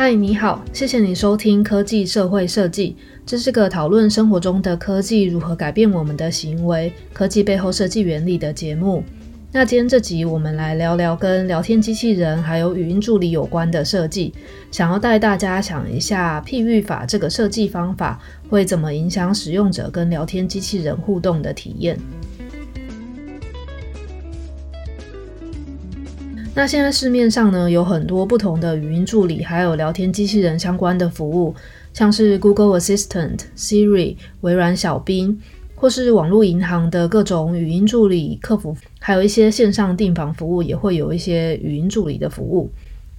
[0.00, 2.94] 嗨，你好，谢谢你收听科技社会设计，
[3.26, 9.02] 这是个讨论生活中的科技如何改变我们的行为、科技背后设计原理的节目。
[9.50, 14.32] 那今天这集我们来聊聊跟聊天机器人还有语音助理有关的设计，
[14.70, 21.98] 想要带大家想一下譬喻法这个设计方法会怎么影响使用者跟聊天机器人互动的体验。
[26.58, 31.54] 那现在市面上呢，有很多不同的语音助理，还有聊天机器人相关的服务，
[31.92, 35.40] 像是 Google Assistant、Siri、微软小冰，
[35.76, 42.68] 或是网络银行的各种语音助理客服，还有一些线上订房服务也会有一些语音助理的服务。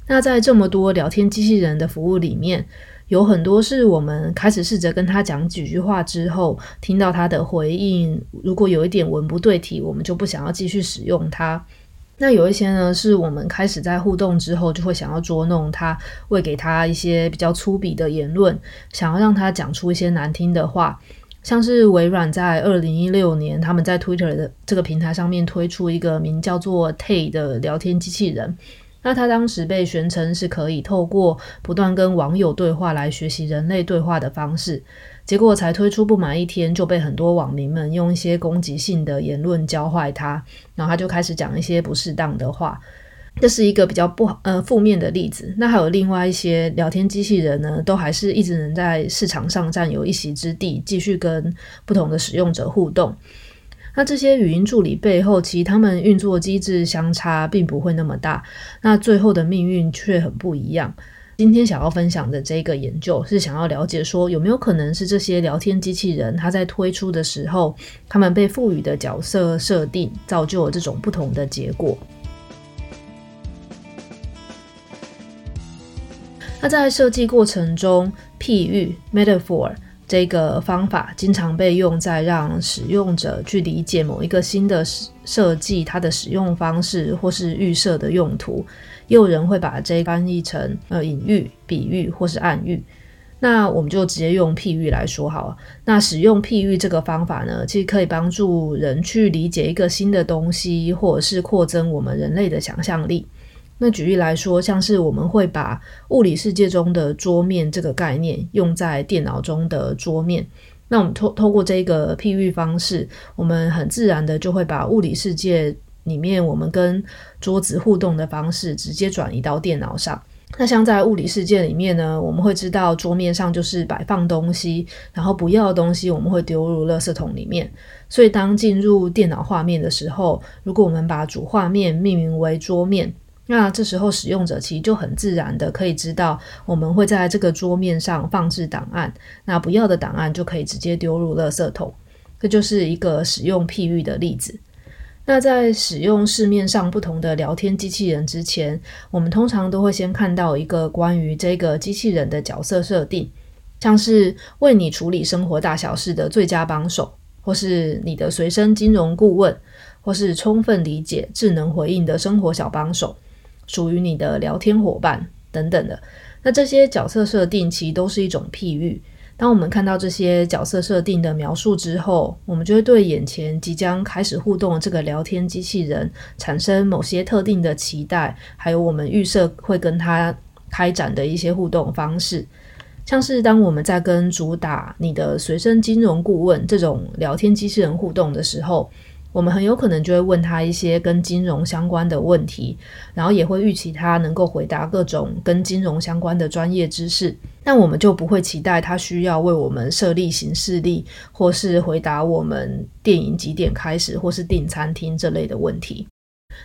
[0.08, 2.66] 那在这么多聊天机器人的服务里面，
[3.08, 11.66] 有很多是我们开始试着跟他讲几句话之后，听到他的回应，如果有一点文不对题，我们就不想要继续使用它。
[12.20, 18.60] 那有一些呢，是我们开始在互动之后，就会想要捉弄他，喂给他一些比较粗鄙的言论，
[18.94, 21.00] 想要让他讲出一些难听的话。
[21.42, 28.58] 像是微软在二零一六年，他们在 Twitter 的这个平台上面推出一个名叫做 Tay 的聊天机器人。
[29.02, 34.84] 那他当时被宣称是可以透过不断跟网友对话来学习人类对话的方式。
[35.30, 42.80] 结果才推出不满一天，就被很多网民们用一些攻击性的言论教坏他，然后他就开始讲一些不适当的话。
[43.40, 45.54] 这是一个比较不好呃负面的例子。
[45.56, 51.54] 那还有另外一些聊天机器人呢，都还是一直能在市场上占有一席之地，继续跟
[51.86, 53.16] 不同的使用者互动。
[53.96, 58.44] 那这些语音助理背后，其实他们运作机制相差并不会那么大，
[58.82, 60.92] 那最后的命运却很不一样。
[61.40, 67.74] 今天想要分享的这个研究是想要了解说，有没有可能是这些聊天机器人，它在推出的时候，
[68.10, 71.98] 他们被赋予的角色设定造就了这种不同的结果。
[76.60, 79.74] 那在设计过程中，譬喻 （metaphor）
[80.06, 84.84] 这个方法经常被用在让使用者去理解某一个新的
[85.24, 88.66] 设计它的使用方式或是预设的用途。
[89.10, 92.82] 也有人会把这翻译成呃隐喻、比喻或是暗喻，
[93.40, 95.58] 那我们就直接用譬喻来说好了。
[95.84, 103.26] 那使用譬喻这个方法呢，其实可以帮助人去理解一个新的东西，或者是扩增我们人类的想象力。
[103.80, 110.46] 那举例来说，像是我们会把物理世界中的桌面这个概念用在电脑中的桌面，
[110.88, 115.76] 那我们透透过这个譬喻方式，我们很自然的就会把物理世界。
[116.10, 117.02] 里面我们跟
[117.40, 120.20] 桌子互动的方式直接转移到电脑上。
[120.58, 127.72] 那像在物理世界里面呢，我们会知道桌面上就是摆放东西，然后不要的东西我们会丢入垃圾桶里面。
[128.10, 133.14] 所以当进入电脑画面的时候，如果我们把主画面命名为桌面，
[133.46, 139.14] 那这时候使用者其实就很自然的可以知道我们会在这个桌面上放置档案，
[139.46, 141.94] 那不要的档案就可以直接丢入垃圾桶。
[142.40, 144.60] 这就是一个使用譬喻的例子。
[145.30, 148.82] 那在使用市面上不同的聊天机器人之前，
[149.12, 153.30] 我们通常都会先看到一个关于这个机器人的角色设定，
[153.80, 157.14] 像是为你处理生活大小事的最佳帮手，
[157.44, 159.56] 或是你的随身金融顾问，
[160.02, 163.16] 或是充分理解、智能回应的生活小帮手，
[163.68, 166.02] 属于你的聊天伙伴等等的。
[166.42, 169.00] 那这些角色设定其实都是一种譬喻。
[169.40, 180.38] 当我们看到这些角色设定的描述之后，我们就会对眼前即将开始互动的这个聊天机器人产生某些特定的期待，还有我们预设会跟它
[180.70, 182.46] 开展的一些互动方式，
[183.06, 188.90] 像是当我们在跟主打你的随身金融顾问这种聊天机器人互动的时候。
[189.32, 192.76] 我们很有可能就会问他一些跟金融相关的问题，
[193.14, 197.38] 然后也会预期他能够回答各种跟金融相关的专业知识，
[197.70, 206.08] 但我们就不会期待他需要为我们设立行事历，或是回答我们电影几点开始，或是订餐厅这类的问题。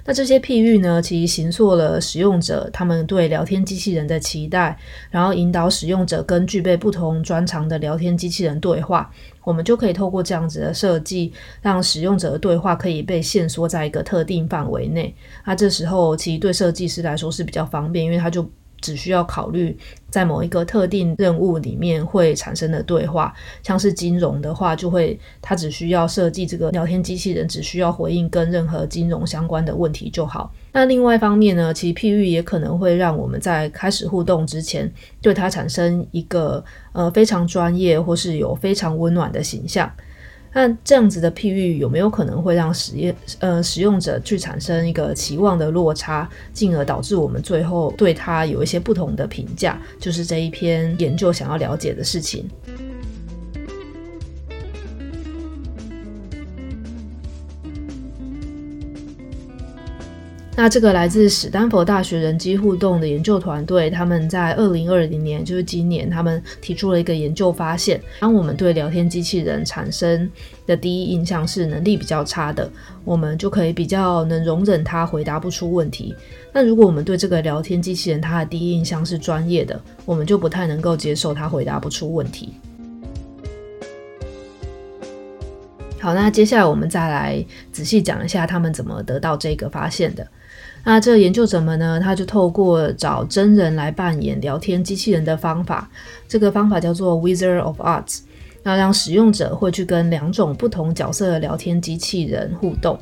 [0.07, 4.79] 那这些譬喻呢，其实形塑了使用者他们对聊天机器人的期待，
[5.11, 9.13] 然后引导使用者跟具备不同专长的聊天机器人对话。
[9.43, 15.15] 我们就可以透过这样子的设计，让使用者的对话可以被限缩在一个特定范围内。
[15.45, 18.51] 那这时候其实对设计师来说是比较方便，因为他就。
[18.85, 19.75] 只需要考虑
[20.11, 23.33] 在某一个特定任务里面会产生的对话，
[23.63, 30.53] 像是金融的话，就会它只需要设计这个聊天机器人，只需要回应跟任何金融相关的问题就好。
[30.73, 34.93] 那另外一方面呢，其实譬喻也可能会让我们在开始互动之前，
[35.23, 39.91] 对它产生一个呃非常专业或是有非常温暖的形象。
[40.55, 49.79] 那这样子的譬喻有没有可能会让实验呃使用者去产生一个期望的落差，进而导致我们最后对它有一些不同的评价？
[49.99, 52.49] 就是这一篇研究想要了解的事情。
[60.57, 70.31] 那这个来自史丹佛大学人机互动的研究团队，他们在二零二零年，就是今年，他们提出了一个研究发现：当我们对聊天机器人产生
[70.65, 72.71] 的第一印象是能力比较差的，
[73.05, 76.15] 我们就可以比较能容忍他回答不出问题。
[76.53, 82.55] 那如果我们对这个聊天机器人他的第一印象是专业的，我们就不太能够接受他回答不出问题。
[85.99, 90.25] 好，那接下来我们再来仔细讲一下他们怎么得到这个发现的。
[90.85, 95.91] 那这研究者们呢，他就透过找真人来扮演聊天机器人的方法，
[96.29, 98.21] 这个方法叫做 Wizard of Oz，
[98.63, 102.99] 那让使用者会去跟两种不同角色的聊天机器人互动。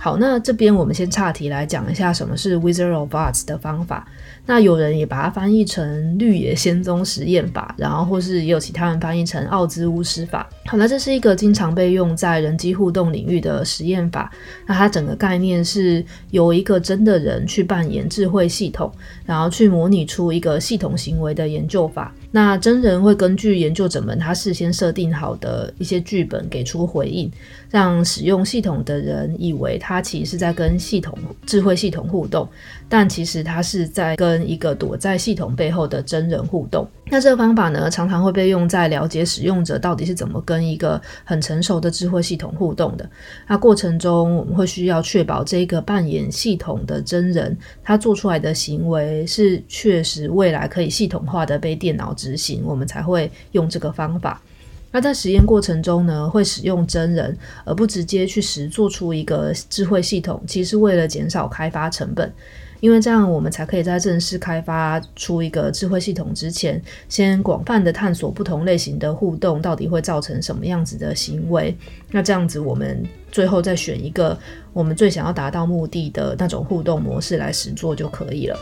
[0.00, 4.06] 好，那这边我们先岔题来讲一下什么是 Wizard of Oz 的方法。
[4.46, 10.48] 那有人也把它翻译成绿野仙踪实验法，然后或是也有其他人翻译成奥兹巫师法。
[10.66, 14.30] 好，那这是一个经常被用在人机互动领域的实验法。
[14.66, 18.90] 那它整个概念是由一个真的人去扮演智慧系统，
[19.26, 22.14] 然后去模拟出一个系统行为的研究法。
[22.30, 27.30] 那真人会根据研究者们他事先设定好的一些剧本给出回应，
[27.70, 32.46] 让使用系统的人以为他其实在跟系统智慧系统互动，
[32.88, 36.86] 但其实他是在跟一个躲在系统背后的真人互动。
[37.10, 43.08] 那这个方法呢，常常会被用在了解使用者到底是怎么跟一个很成熟的智慧系统互动的。
[43.46, 54.40] 那过程中，我们会需要确保这个扮演系统的真人，他做出来的行为是确实未来可以系统化的被电脑执行，我们才会用这个方法。
[54.90, 62.32] 那在实验过程中呢，会使用真人，而不直接去实做出一个智慧系统，其实为了减少开发成本，
[62.80, 71.76] 因为这样我们才可以在正式开发出一个智慧系统之前，先广泛的探索不同类型的互动到底会造成什么样子的行为。
[72.10, 74.38] 那这样子，我们最后再选一个
[74.72, 78.56] 我们最想要达到目的的那种互动模式来实做就可以了。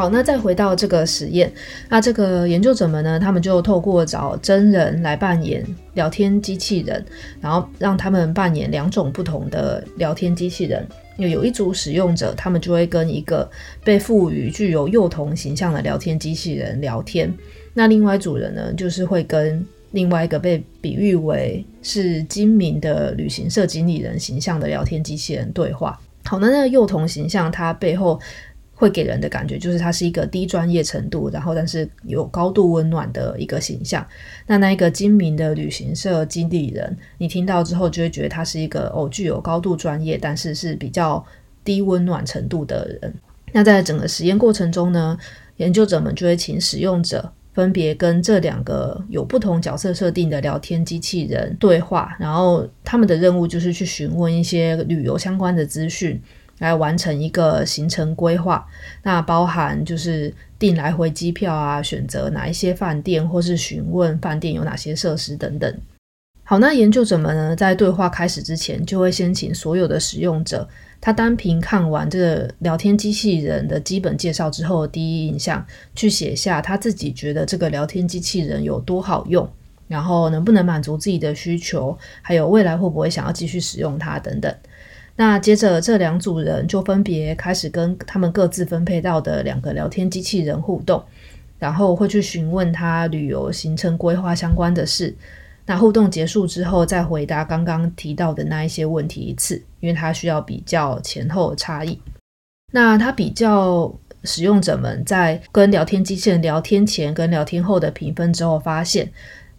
[0.00, 1.52] 好，那再回到这个实验，
[1.90, 5.62] 那这个研究者们呢，他们就透过找真人来扮演
[5.92, 7.04] 聊天机器人，
[7.38, 10.82] 然后让他们扮演两种不同的聊天机器人。
[11.18, 13.46] 有有一组使用者，他们就会跟一个
[13.84, 17.30] 被赋予具有幼童形象的聊天机器人聊天，
[17.74, 26.00] 那另外一组人呢，就是会跟另外一个被比喻为是精明的旅行社经理人形象的聊天机器人对话。
[26.24, 28.18] 好，那那个幼童形象，它背后。
[28.80, 34.04] 会给人的感觉就是它是一个低专业程度，然后但是有高度温暖的一个形象。
[34.46, 41.22] 那那一个精明的旅行社经理人，你听到之后就会觉得他是一个哦具有高度专业，但是是比较
[41.62, 43.14] 低温暖程度的人。
[43.52, 45.14] 那在整个实验过程中呢，
[45.58, 56.18] 研究者们就会请使用者分别跟这两个有不同角色设定的聊天机器人对话，然后他们的任务就是去询问一些旅游相关的资讯。
[56.60, 58.64] 来完成一个行程规划，
[59.02, 65.74] 那包含就是订来回机票啊，选择哪一些饭店，或是询问饭店有哪些设施等等。
[66.44, 70.68] 好，那研究者们呢，在对话开始之前，就会先请所有的使用者，
[71.00, 79.48] 他单凭看完这个聊天机器人的基本介绍之后第一印象，去写下他自己觉得这个聊天机器人有多好用，
[79.86, 84.54] 然后能不能满足自己的需求，还有未来会不会想要继续使用它等等。
[85.20, 91.04] 那接着，这两组人就分别开始跟他们各自分配到的两个聊天机器人互动，
[91.58, 95.14] 然后会去询问他旅游行程规划相关的事。
[95.66, 102.00] 那互动结束之后，再回答刚刚提到的那一些问题一次，因为他需要比较前后差异。
[102.72, 109.12] 那他比较使用者们在跟聊天机器人聊天前跟聊天后的评分之后，发现。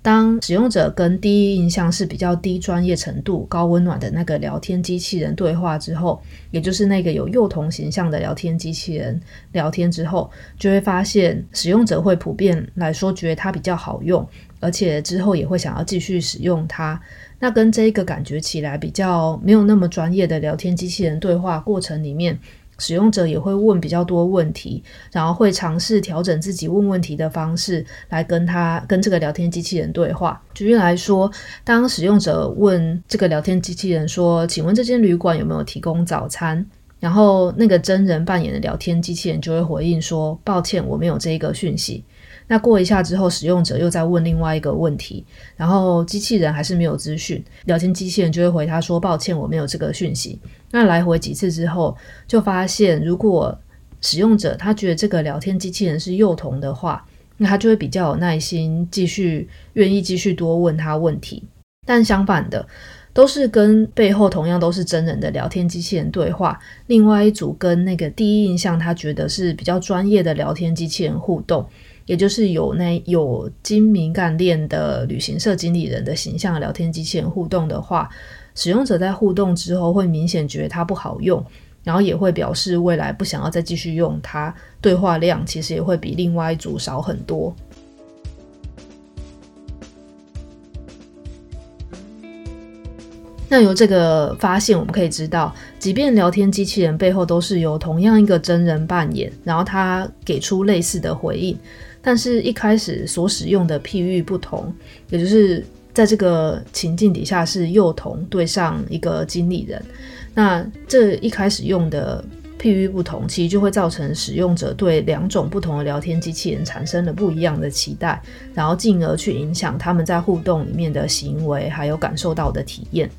[0.03, 14.27] 当使用者跟第一印象是比较低专业程度、高温暖的那个聊天机器人对话之后，也就是那个有幼童形象的聊天机器人聊天之后，就会发现使用者会普遍来说觉得它比较好用，
[14.59, 16.99] 而且之后也会想要继续使用它。
[17.37, 22.39] 那跟这个感觉起来比较没有那么专业的聊天机器人对话过程里面。
[22.81, 30.41] 使用者也会问比较多问题，然后会尝试调整自己问问题的方式来跟他跟这个聊天机器人对话。
[30.55, 31.31] 举例来说，
[31.63, 36.65] 当使用者问这个聊天机器人说：“请问这间旅馆有没有提供早餐？”
[36.99, 42.03] 然后那个真人扮演的聊天机器人就会回应说：“抱歉，我没有这个讯息。”
[42.51, 50.37] 那过一下之后，使用者又再问另外一个问题，然后机器人还是没有资讯，聊天机器人就会回他说：“抱歉，我没有这个讯息。”
[50.71, 51.95] 那来回几次之后，
[52.27, 53.57] 就发现如果
[54.01, 57.05] 使用者他觉得这个聊天机器人是幼童的话，
[57.37, 61.41] 那他就会比较有耐心，继续愿意继续多问他问题。
[61.87, 62.67] 但相反的，
[63.13, 71.65] 都是跟背后同样都是真人的聊天机器人对话，另外一组跟那个第一印象他觉得是比较专业的聊天机器人互动。
[72.05, 78.09] 也就是有那有精明干练的旅行社经理人的形象聊天机器人互动的话，
[78.55, 81.43] 使用者在互动之后会明显觉得它不好用，
[81.83, 87.55] 然后也会表示未来不想要再继续用它，对话量其实也会比另外一组少很多。
[93.47, 101.57] 那由这个发现，我们可以知道，即便聊天机器人背后都是由同样一个真人扮演，然后他给出类似的回应。
[102.01, 104.73] 但是，一开始所使用的譬喻不同，
[105.09, 109.79] 也就是在这个情境底下是幼童对上一个经理人，
[110.33, 112.23] 那这一开始用的
[112.59, 118.21] 譬喻不同，其实就会造成使用者对两种不同的聊天机器人产生了不一样的期待，
[118.53, 123.09] 然后进而去影响他们在互动里面的行为，还有感受到的体验。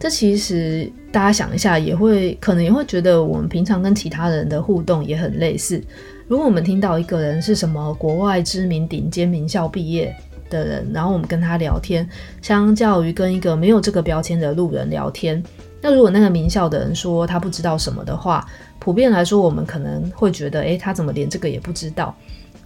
[0.00, 5.80] 这其实大家想一下，也会可能也会觉得我们平常跟其他人的互动也很类似。
[6.26, 10.16] 如果我们听到一个人是什么国外知名顶尖名校毕业
[10.48, 12.08] 的人，然后我们跟他聊天，
[12.40, 15.42] 相较于跟一个没有这个标签的路人聊天，
[15.82, 22.16] 那如果那个名校的人说他不知道什么的话，普遍来说我们可能会觉得，诶，他怎么连这个也不知道？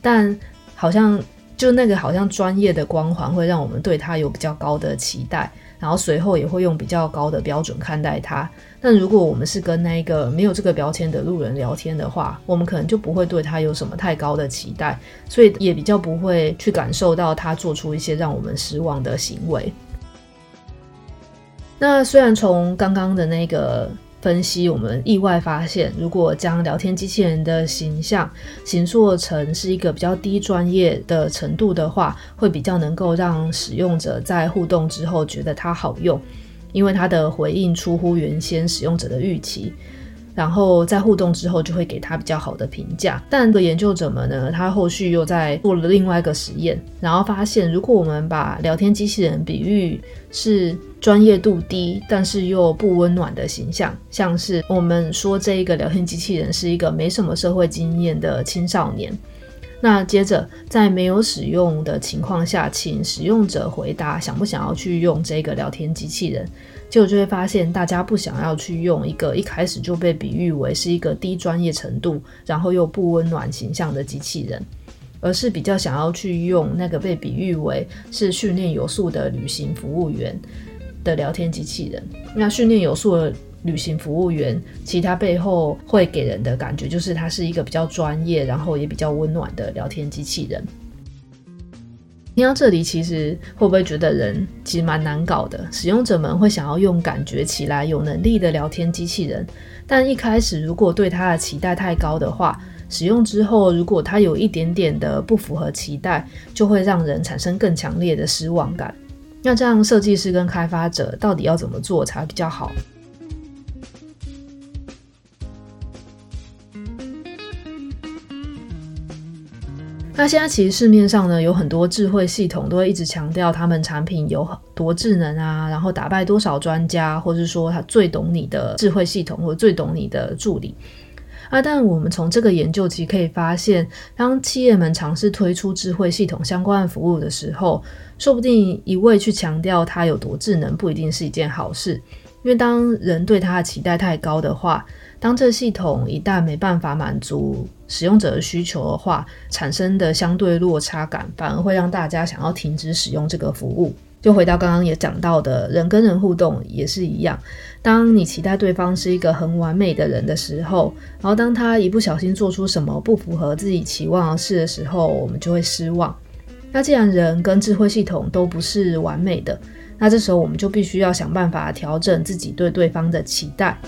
[0.00, 0.38] 但
[0.76, 1.21] 好像
[1.56, 5.50] 就那个好像专业的光环会让我们对他有比较高的期待。
[5.80, 8.49] 然后随后也会用比较高的标准看待他。
[8.80, 19.70] 但如果我们是跟那个没有这个标签的路人聊天的话，我们可能就不会对他有什么太高的期待，所以也比较不会去感受到他做出一些让我们失望的行为。
[21.78, 23.90] 那虽然从刚刚的那个。
[24.25, 28.28] 分析，我们意外发现，如果将聊天机器人的形象
[28.64, 36.19] 形塑成是一个比较低专业的程度的话，会比较能够让使用者在互动之后觉得它好用，
[36.73, 39.75] 因为它的回应出乎原先使用者的预期。
[40.35, 50.00] 然后在互动之后就会给他比较好的评价，但的研究者们呢，他后续又在做了另外一个实验，然后发现，如果我们把聊天机器人比喻
[50.33, 59.17] 是专业度低，但是又不温暖的形象，像是我们说这一个聊天机器人是一个没什么社会经验的青少年，
[59.81, 66.45] 那接着在没有使用的情况下，请使用者回答想不想要去用这个聊天机器人。
[66.94, 74.62] 结果就会发现，大家不想要去用一个一开始就被比喻为是一个低专业程度，然后又不温暖形象的机器人，
[75.18, 80.38] 而是比较想要去用那个被比喻为是训练有素的旅行服务员
[81.02, 82.00] 的聊天机器人。
[82.32, 83.32] 那训练有素的
[83.64, 90.64] 旅行服务员，其他背后会给人的感觉就是他是一个比较专业，然后也比较温暖的聊天机器人。
[92.35, 95.64] 听到这里，其实会不会觉得人其实蛮难搞的？
[95.71, 99.47] 使用者们会想要用感觉起来有能力的聊天机器人，
[99.87, 108.93] 但一开始如果对它的期待太高的话，使用之后如果它有一点点的不符合期待，就会让人产生更强烈的失望感。
[109.41, 112.73] 那这样设计师跟开发者到底要怎么做才比较好？
[120.16, 130.73] 那现在其实市面上呢，有很多智慧系统都会一直强调他们产品有多智能啊，然后打败多少专家，或是说他最懂你的智慧系统，或者最懂你的助理
[131.50, 131.61] 啊。
[131.61, 133.85] 但我们从这个研究其实可以发现，
[134.16, 137.83] 当企业们尝试推出智慧系统相关服务的时候，
[138.16, 142.00] 说不定一味去强调它有多智能，不一定是一件好事。
[142.44, 144.87] 因为当人对它的期待太高的话，
[145.18, 153.95] 当这系统一旦没办法满足使用者的需求的话，产生的相对落差感，反而会让大家想要停止使用这个服务。
[154.23, 157.38] 就回到刚刚也讲到的，人跟人互动也是一样。
[157.83, 166.17] 当你期待对方是一个很完美的人的时候，然后当他一不小心做出什么不符合自己期望的事的时候，我们就会失望。
[166.73, 169.61] 那既然人跟智慧系统都不是完美的，
[169.99, 173.79] 那这时候我们就必须要想办法调整自己对对方的期待。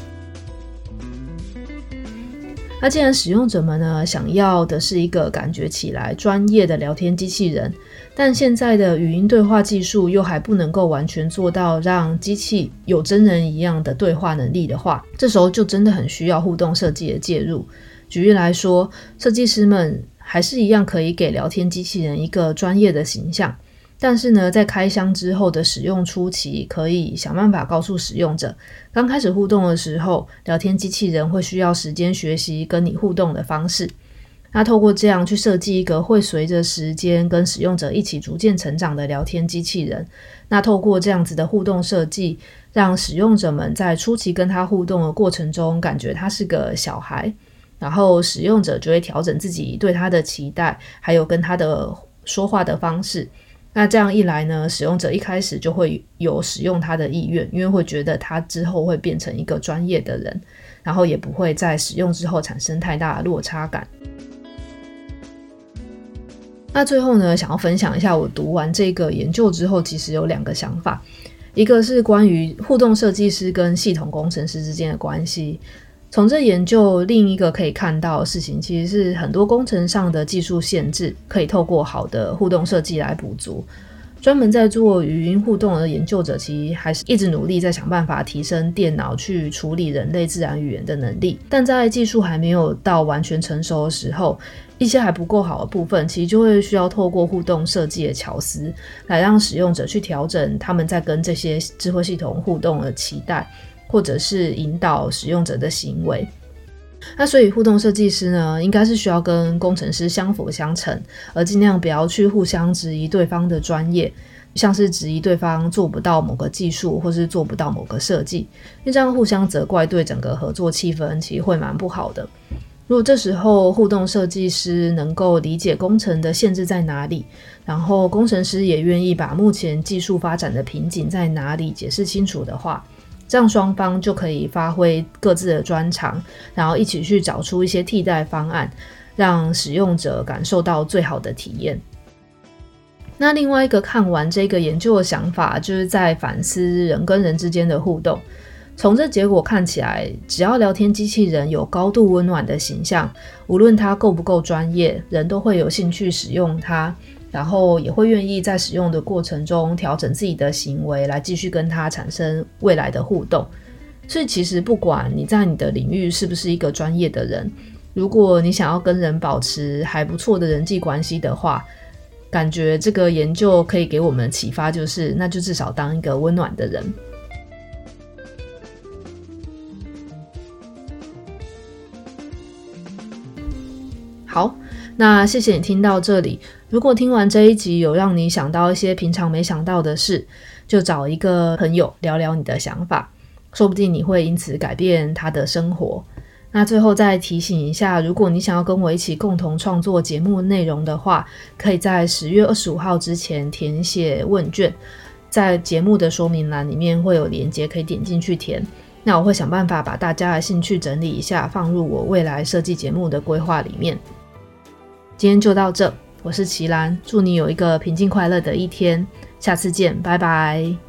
[2.80, 7.72] 那既然使用者们呢，想要的是一个感觉起来专业的聊天机器人，
[8.14, 17.66] 但现在的语音对话技术又还不能够完全做到让机器有真人一样的对话能力的话，这时候就真的很需要互动设计的介入。
[18.08, 23.56] 举例来说，设计师们还是一样可以给聊天机器人一个专业的形象。
[23.98, 28.54] 但是呢，在开箱之后的使用初期，可以想办法告诉使用者，
[28.92, 33.88] 刚开始互动的时候，聊天机器人会需要时间学习跟你互动的方式。
[34.52, 40.06] 那透过这样去设计一个会随着时间跟使用者一起逐渐成长的聊天机器人。
[40.48, 42.38] 那透过这样子的互动设计，
[42.72, 47.30] 让使用者们在初期跟他互动的过程中，感觉他是个小孩，
[47.78, 53.28] 然后使用者就会调整自己对他的期待，还有跟他的说话的方式。
[53.78, 60.40] 那这样一来呢，使用者一开始就会有使用它的意愿，因为会觉得他之后会变成一个专业的人，
[60.82, 63.86] 然后也不会在使用之后产生太大的落差感。
[66.72, 71.02] 那最后呢，想要分享一下我读完这个研究之后，其实有两个想法，
[71.52, 75.60] 一个是关于互动设计师跟系统工程师之间的关系。
[76.16, 83.62] 从这研究，另一个可以看到的事情，其实是很多工程上的技术限制，可以透过好的互动设计来补足。
[84.22, 91.38] 专门在做语音互动的研究者，其实还是一直努力在想办法提升电脑去处理人类自然语言的能力。
[91.50, 94.38] 但在技术还没有到完全成熟的时候，
[94.78, 98.72] 一些还不够好的部分，其实就会需要透过互动设计的巧思，
[99.08, 103.46] 来让使用者去调整他们在跟这些智慧系统互动的期待。
[103.86, 106.26] 或者是引导使用者的行为，
[107.16, 111.00] 那所以互动设计师呢，应该是需要跟工程师相辅相成，
[111.32, 114.12] 而尽量不要去互相质疑对方的专业，
[114.54, 122.28] 像是质疑对方做不到某个技术，或是做不到某个设计，因为这样互相责怪，对整个合作气氛其实会蛮不好的。
[122.88, 127.24] 如果这时候互动设计师能够理解工程的限制在哪里，
[127.64, 132.84] 然后工程师也愿意把目前技术发展的瓶颈在哪里解释清楚的话，
[133.28, 136.22] 这样双方就可以发挥各自的专长，
[136.54, 138.70] 然后一起去找出一些替代方案，
[139.16, 141.80] 让使用者感受到最好的体验。
[143.18, 148.20] 那另外一个看完这个研究的想法，就是在反思人跟人之间的互动。
[148.76, 153.10] 从这结果看起来，只要聊天机器人有高度温暖的形象，
[153.46, 156.94] 无论它够不够专业，人都会有兴趣使用它。
[157.30, 163.46] 然后也会愿意在使用的过程中调整自己的行为，来继续跟他产生未来的互动。
[164.08, 167.50] 所以其实不管你在你的领域是不是一个专业的人，
[167.92, 171.64] 如果你想要跟人保持还不错的人际关系的话，
[172.30, 176.84] 感觉这个研究可以给我们启发就是，那就至少当一个温暖的人。
[184.24, 184.54] 好。
[184.98, 186.40] 那谢谢你听到这里。
[186.70, 190.26] 如果听完这一集有让你想到一些平常没想到的事，
[190.66, 193.10] 就找一个朋友聊聊你的想法，
[193.52, 196.02] 说不定你会因此改变他的生活。
[196.52, 201.26] 那最后再提醒一下，如果你想要跟我一起共同创作节目内容的话，
[201.58, 204.72] 可以在十月二十五号之前填写问卷，
[205.28, 208.66] 在节目的说明栏里面会有连接可以点进去填。
[209.04, 213.98] 那我会想办法把大家的兴趣整理一下，放入我未来设计节目的规划里面。
[215.16, 219.06] 今天就到这，我是齐兰，祝你有一个平静快乐的一天，
[219.40, 220.85] 下次见，拜拜。